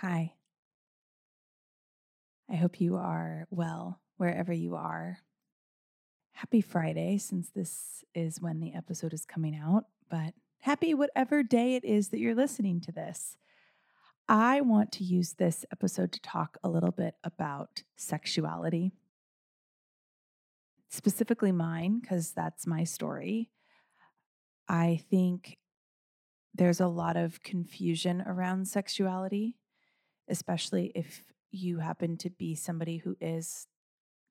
Hi. 0.00 0.34
I 2.48 2.54
hope 2.54 2.80
you 2.80 2.94
are 2.94 3.48
well 3.50 4.00
wherever 4.16 4.52
you 4.52 4.76
are. 4.76 5.18
Happy 6.30 6.60
Friday, 6.60 7.18
since 7.18 7.50
this 7.50 8.04
is 8.14 8.40
when 8.40 8.60
the 8.60 8.74
episode 8.74 9.12
is 9.12 9.24
coming 9.24 9.56
out, 9.56 9.86
but 10.08 10.34
happy 10.60 10.94
whatever 10.94 11.42
day 11.42 11.74
it 11.74 11.84
is 11.84 12.10
that 12.10 12.20
you're 12.20 12.36
listening 12.36 12.80
to 12.82 12.92
this. 12.92 13.38
I 14.28 14.60
want 14.60 14.92
to 14.92 15.04
use 15.04 15.32
this 15.32 15.64
episode 15.72 16.12
to 16.12 16.20
talk 16.20 16.58
a 16.62 16.68
little 16.68 16.92
bit 16.92 17.14
about 17.24 17.82
sexuality, 17.96 18.92
specifically 20.90 21.50
mine, 21.50 21.98
because 21.98 22.30
that's 22.30 22.68
my 22.68 22.84
story. 22.84 23.50
I 24.68 25.02
think 25.10 25.58
there's 26.54 26.78
a 26.78 26.86
lot 26.86 27.16
of 27.16 27.42
confusion 27.42 28.22
around 28.24 28.68
sexuality, 28.68 29.56
especially 30.28 30.92
if 30.94 31.22
you 31.50 31.78
happen 31.78 32.16
to 32.18 32.30
be 32.30 32.54
somebody 32.54 32.98
who 32.98 33.16
is 33.20 33.66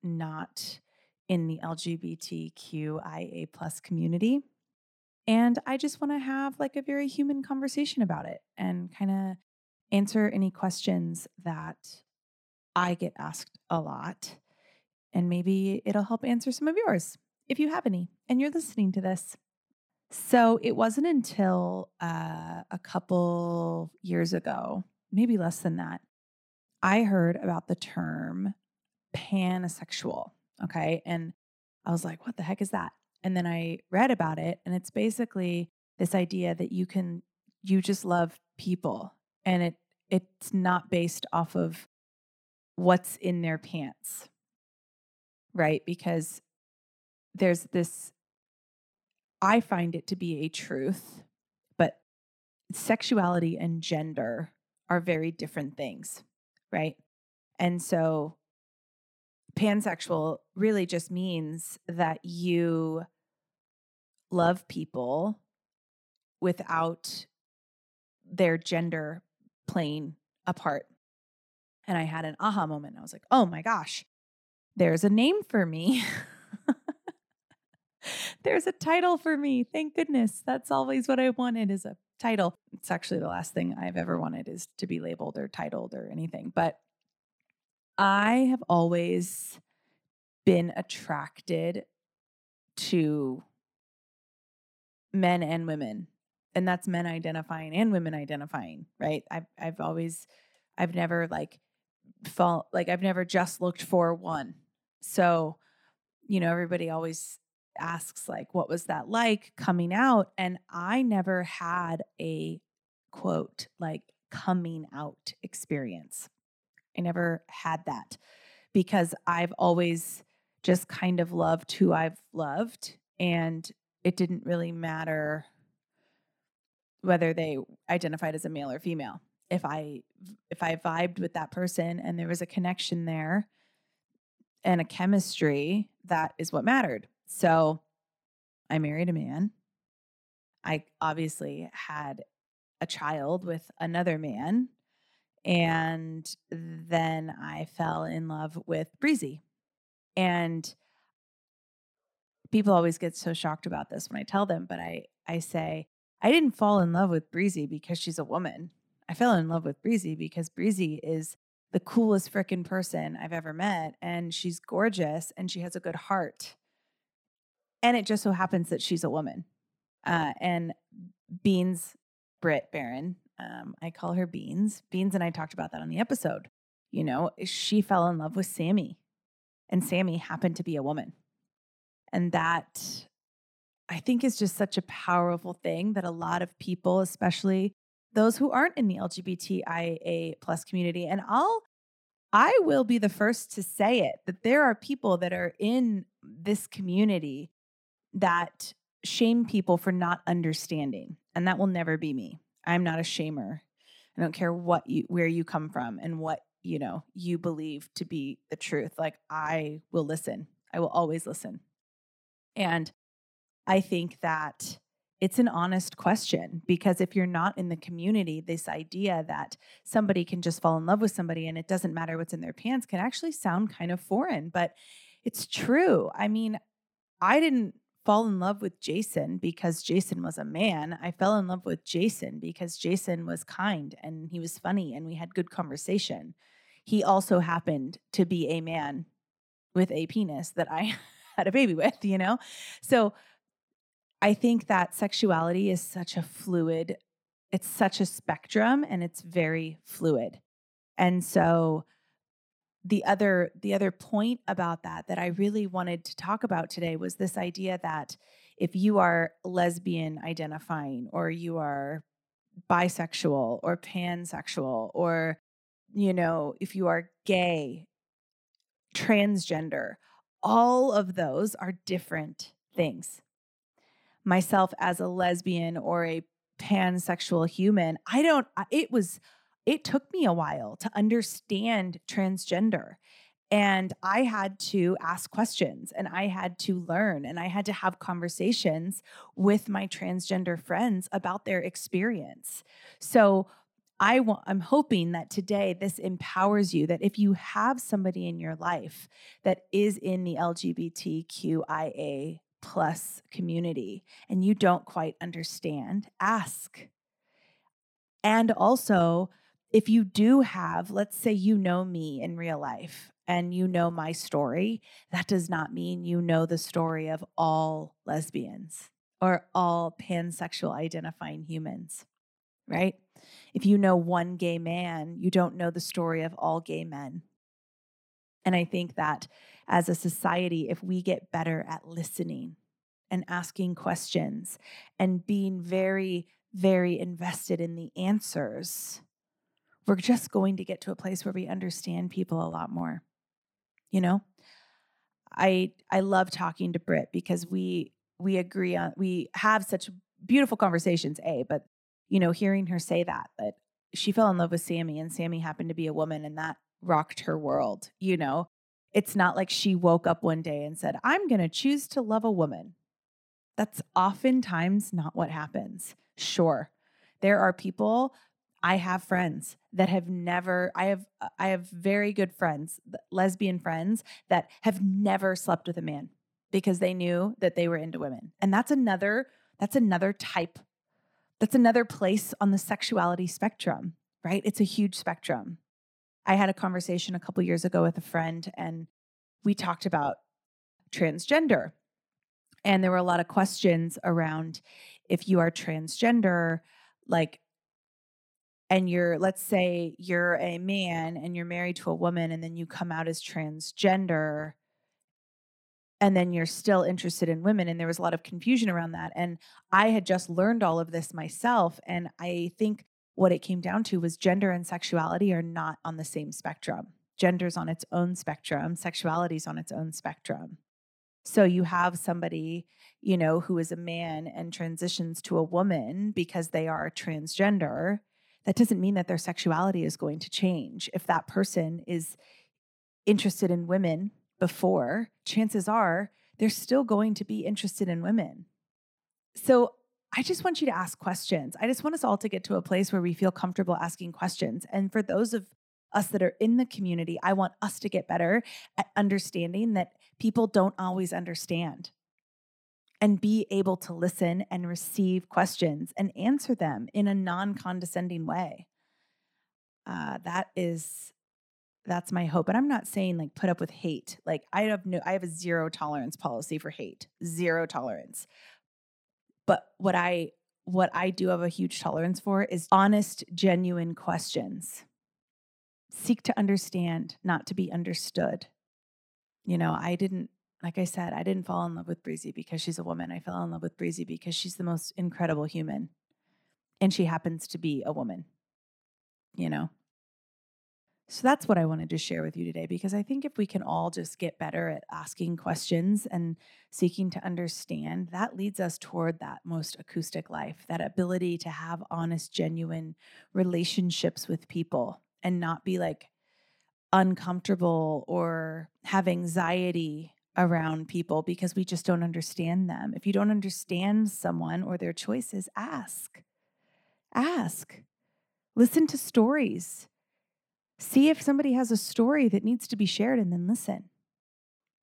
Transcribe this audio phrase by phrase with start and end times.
[0.02, 0.80] not
[1.28, 4.40] in the LGBTQIA plus community.
[5.26, 9.10] And I just want to have like a very human conversation about it and kind
[9.10, 9.36] of
[9.92, 11.76] answer any questions that
[12.74, 14.36] I get asked a lot.
[15.12, 18.92] And maybe it'll help answer some of yours if you have any and you're listening
[18.92, 19.36] to this.
[20.10, 26.00] So it wasn't until uh, a couple years ago, maybe less than that,
[26.82, 28.54] I heard about the term
[29.16, 30.30] pansexual.
[30.62, 31.02] Okay.
[31.06, 31.32] And
[31.84, 32.92] I was like, what the heck is that?
[33.24, 37.22] And then I read about it, and it's basically this idea that you can,
[37.64, 39.74] you just love people and it,
[40.10, 41.88] it's not based off of
[42.76, 44.28] what's in their pants.
[45.52, 45.82] Right.
[45.84, 46.40] Because
[47.34, 48.12] there's this,
[49.42, 51.24] I find it to be a truth,
[51.76, 51.98] but
[52.72, 54.52] sexuality and gender
[54.90, 56.22] are very different things
[56.72, 56.96] right?
[57.58, 58.36] And so
[59.58, 63.02] pansexual really just means that you
[64.30, 65.38] love people
[66.40, 67.26] without
[68.30, 69.22] their gender
[69.66, 70.14] playing
[70.46, 70.86] a part.
[71.86, 72.96] And I had an aha moment.
[72.98, 74.04] I was like, oh my gosh,
[74.76, 76.04] there's a name for me.
[78.44, 79.64] there's a title for me.
[79.64, 80.42] Thank goodness.
[80.46, 82.54] That's always what I wanted is a title.
[82.72, 86.08] It's actually the last thing I've ever wanted is to be labeled or titled or
[86.10, 86.52] anything.
[86.54, 86.78] But
[87.96, 89.58] I have always
[90.44, 91.84] been attracted
[92.76, 93.42] to
[95.12, 96.06] men and women.
[96.54, 99.22] And that's men identifying and women identifying, right?
[99.30, 100.26] I've I've always
[100.76, 101.60] I've never like
[102.24, 104.54] fall like I've never just looked for one.
[105.00, 105.56] So,
[106.26, 107.38] you know, everybody always
[107.78, 110.30] asks like what was that like coming out?
[110.36, 112.60] And i never had a
[113.10, 116.28] quote like coming out experience.
[116.96, 118.18] I never had that
[118.74, 120.22] because i've always
[120.62, 123.70] just kind of loved who i've loved and
[124.04, 125.46] it didn't really matter
[127.02, 129.20] whether they identified as a male or female.
[129.50, 130.02] If i
[130.50, 133.48] if i vibed with that person and there was a connection there
[134.64, 137.82] and a chemistry that is what mattered so
[138.68, 139.52] I married a man.
[140.64, 142.24] I obviously had
[142.80, 144.68] a child with another man.
[145.44, 149.42] And then I fell in love with Breezy.
[150.16, 150.74] And
[152.50, 155.86] people always get so shocked about this when I tell them, but I, I say,
[156.20, 158.70] I didn't fall in love with Breezy because she's a woman.
[159.08, 161.36] I fell in love with Breezy because Breezy is
[161.72, 163.94] the coolest freaking person I've ever met.
[164.02, 166.56] And she's gorgeous and she has a good heart.
[167.82, 169.44] And it just so happens that she's a woman.
[170.06, 170.72] Uh, and
[171.42, 171.94] Beans,
[172.40, 174.82] Britt Baron, um, I call her Beans.
[174.90, 176.48] Beans and I talked about that on the episode.
[176.90, 178.98] You know, she fell in love with Sammy,
[179.68, 181.12] and Sammy happened to be a woman.
[182.12, 183.06] And that
[183.88, 187.74] I think is just such a powerful thing that a lot of people, especially
[188.14, 191.62] those who aren't in the LGBTIA plus community, and I'll
[192.32, 196.04] I will be the first to say it that there are people that are in
[196.22, 197.50] this community
[198.14, 198.74] that
[199.04, 201.16] shame people for not understanding.
[201.34, 202.40] And that will never be me.
[202.66, 203.60] I'm not a shamer.
[204.16, 207.88] I don't care what you where you come from and what, you know, you believe
[207.94, 208.92] to be the truth.
[208.98, 210.48] Like I will listen.
[210.72, 211.60] I will always listen.
[212.56, 212.90] And
[213.66, 214.78] I think that
[215.20, 220.24] it's an honest question because if you're not in the community, this idea that somebody
[220.24, 222.86] can just fall in love with somebody and it doesn't matter what's in their pants
[222.86, 224.74] can actually sound kind of foreign, but
[225.24, 226.10] it's true.
[226.14, 226.58] I mean,
[227.20, 227.74] I didn't
[228.08, 230.98] fall in love with Jason because Jason was a man.
[231.02, 235.04] I fell in love with Jason because Jason was kind and he was funny and
[235.04, 236.32] we had good conversation.
[236.82, 239.04] He also happened to be a man
[239.74, 240.94] with a penis that I
[241.36, 242.38] had a baby with, you know?
[242.80, 243.12] So
[244.22, 246.96] I think that sexuality is such a fluid,
[247.52, 250.40] it's such a spectrum and it's very fluid.
[250.96, 251.84] And so
[252.88, 256.96] the other the other point about that that I really wanted to talk about today
[256.96, 258.16] was this idea that
[258.56, 262.02] if you are lesbian identifying or you are
[262.70, 265.38] bisexual or pansexual or
[265.94, 267.86] you know, if you are gay,
[268.94, 269.94] transgender,
[270.42, 273.22] all of those are different things.
[274.24, 276.24] Myself as a lesbian or a
[276.60, 279.20] pansexual human, I don't, it was,
[279.68, 282.94] it took me a while to understand transgender.
[283.50, 287.74] And I had to ask questions and I had to learn and I had to
[287.74, 289.02] have conversations
[289.36, 292.64] with my transgender friends about their experience.
[292.98, 293.46] So
[294.00, 299.06] I'm hoping that today this empowers you that if you have somebody in your life
[299.44, 306.88] that is in the LGBTQIA plus community and you don't quite understand, ask.
[308.24, 309.28] And also,
[309.70, 313.90] if you do have, let's say you know me in real life and you know
[313.90, 314.80] my story,
[315.12, 321.42] that does not mean you know the story of all lesbians or all pansexual identifying
[321.42, 322.06] humans,
[322.66, 322.94] right?
[323.52, 327.22] If you know one gay man, you don't know the story of all gay men.
[328.44, 329.28] And I think that
[329.66, 332.56] as a society, if we get better at listening
[333.10, 334.58] and asking questions
[334.98, 339.02] and being very, very invested in the answers,
[339.88, 343.02] we're just going to get to a place where we understand people a lot more.
[343.90, 344.22] You know?
[345.32, 349.90] I I love talking to Britt because we we agree on we have such
[350.24, 351.64] beautiful conversations, A, but
[352.08, 353.54] you know, hearing her say that, that
[353.94, 356.56] she fell in love with Sammy and Sammy happened to be a woman and that
[356.82, 358.48] rocked her world, you know?
[358.92, 362.00] It's not like she woke up one day and said, I'm going to choose to
[362.00, 362.74] love a woman.
[363.56, 365.94] That's oftentimes not what happens.
[366.16, 366.70] Sure,
[367.20, 368.14] there are people,
[368.62, 373.58] I have friends that have never, I have, uh, I have very good friends, lesbian
[373.58, 376.10] friends that have never slept with a man
[376.50, 378.32] because they knew that they were into women.
[378.40, 379.26] And that's another,
[379.58, 380.58] that's another type
[381.40, 383.94] that's another place on the sexuality spectrum,
[384.24, 384.42] right?
[384.44, 385.58] It's a huge spectrum.
[386.26, 388.86] I had a conversation a couple years ago with a friend, and
[389.44, 390.16] we talked about
[390.90, 391.72] transgender.
[392.64, 394.60] And there were a lot of questions around
[395.08, 396.60] if you are transgender,
[397.06, 397.40] like,
[398.70, 402.56] and you're, let's say you're a man and you're married to a woman, and then
[402.56, 404.52] you come out as transgender
[406.00, 408.92] and then you're still interested in women and there was a lot of confusion around
[408.92, 409.36] that and
[409.72, 412.84] i had just learned all of this myself and i think
[413.18, 416.86] what it came down to was gender and sexuality are not on the same spectrum.
[417.20, 418.76] Gender's on its own spectrum.
[418.76, 420.58] Sexuality's on its own spectrum.
[421.24, 422.66] So you have somebody
[423.00, 428.00] you know who is a man and transitions to a woman because they are transgender
[428.46, 432.16] that doesn't mean that their sexuality is going to change if that person is
[433.06, 438.44] interested in women before, chances are they're still going to be interested in women.
[439.34, 439.74] So
[440.16, 441.56] I just want you to ask questions.
[441.60, 444.12] I just want us all to get to a place where we feel comfortable asking
[444.12, 444.64] questions.
[444.72, 445.46] And for those of
[445.92, 448.42] us that are in the community, I want us to get better
[448.76, 451.90] at understanding that people don't always understand
[453.00, 458.26] and be able to listen and receive questions and answer them in a non condescending
[458.26, 458.66] way.
[459.86, 461.12] Uh, that is
[461.86, 462.48] that's my hope.
[462.48, 464.18] And I'm not saying like put up with hate.
[464.26, 467.06] Like I have no I have a zero tolerance policy for hate.
[467.24, 468.26] Zero tolerance.
[469.46, 470.32] But what I
[470.64, 474.84] what I do have a huge tolerance for is honest, genuine questions.
[475.90, 478.48] Seek to understand, not to be understood.
[479.46, 480.28] You know, I didn't
[480.62, 483.12] like I said, I didn't fall in love with Breezy because she's a woman.
[483.12, 485.90] I fell in love with Breezy because she's the most incredible human.
[486.80, 488.24] And she happens to be a woman.
[489.34, 489.70] You know?
[491.10, 493.46] So that's what I wanted to share with you today because I think if we
[493.46, 496.36] can all just get better at asking questions and
[496.70, 501.82] seeking to understand, that leads us toward that most acoustic life, that ability to have
[501.90, 502.94] honest, genuine
[503.32, 506.10] relationships with people and not be like
[506.92, 512.94] uncomfortable or have anxiety around people because we just don't understand them.
[512.96, 516.22] If you don't understand someone or their choices, ask.
[517.14, 517.82] Ask.
[518.56, 519.88] Listen to stories
[520.78, 523.90] See if somebody has a story that needs to be shared and then listen.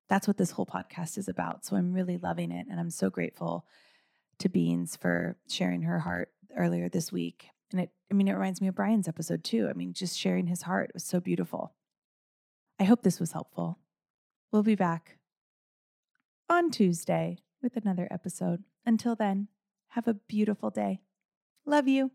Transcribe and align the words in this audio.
That's 0.08 0.28
what 0.28 0.36
this 0.36 0.52
whole 0.52 0.66
podcast 0.66 1.16
is 1.16 1.26
about. 1.26 1.64
So 1.64 1.74
I'm 1.74 1.92
really 1.92 2.18
loving 2.18 2.52
it. 2.52 2.66
And 2.70 2.78
I'm 2.78 2.90
so 2.90 3.08
grateful 3.08 3.66
to 4.38 4.48
Beans 4.48 4.94
for 4.94 5.36
sharing 5.48 5.82
her 5.82 5.98
heart 6.00 6.30
earlier 6.54 6.88
this 6.88 7.10
week. 7.10 7.48
And 7.72 7.80
it, 7.80 7.90
I 8.10 8.14
mean, 8.14 8.28
it 8.28 8.34
reminds 8.34 8.60
me 8.60 8.68
of 8.68 8.74
Brian's 8.74 9.08
episode 9.08 9.42
too. 9.42 9.68
I 9.68 9.72
mean, 9.72 9.94
just 9.94 10.18
sharing 10.18 10.46
his 10.46 10.62
heart 10.62 10.90
was 10.92 11.02
so 11.02 11.18
beautiful. 11.18 11.72
I 12.78 12.84
hope 12.84 13.02
this 13.02 13.18
was 13.18 13.32
helpful. 13.32 13.78
We'll 14.52 14.62
be 14.62 14.74
back 14.74 15.16
on 16.48 16.70
Tuesday 16.70 17.38
with 17.62 17.76
another 17.76 18.08
episode. 18.10 18.64
Until 18.84 19.14
then, 19.16 19.48
have 19.88 20.06
a 20.06 20.14
beautiful 20.14 20.70
day. 20.70 21.00
Love 21.64 21.88
you. 21.88 22.12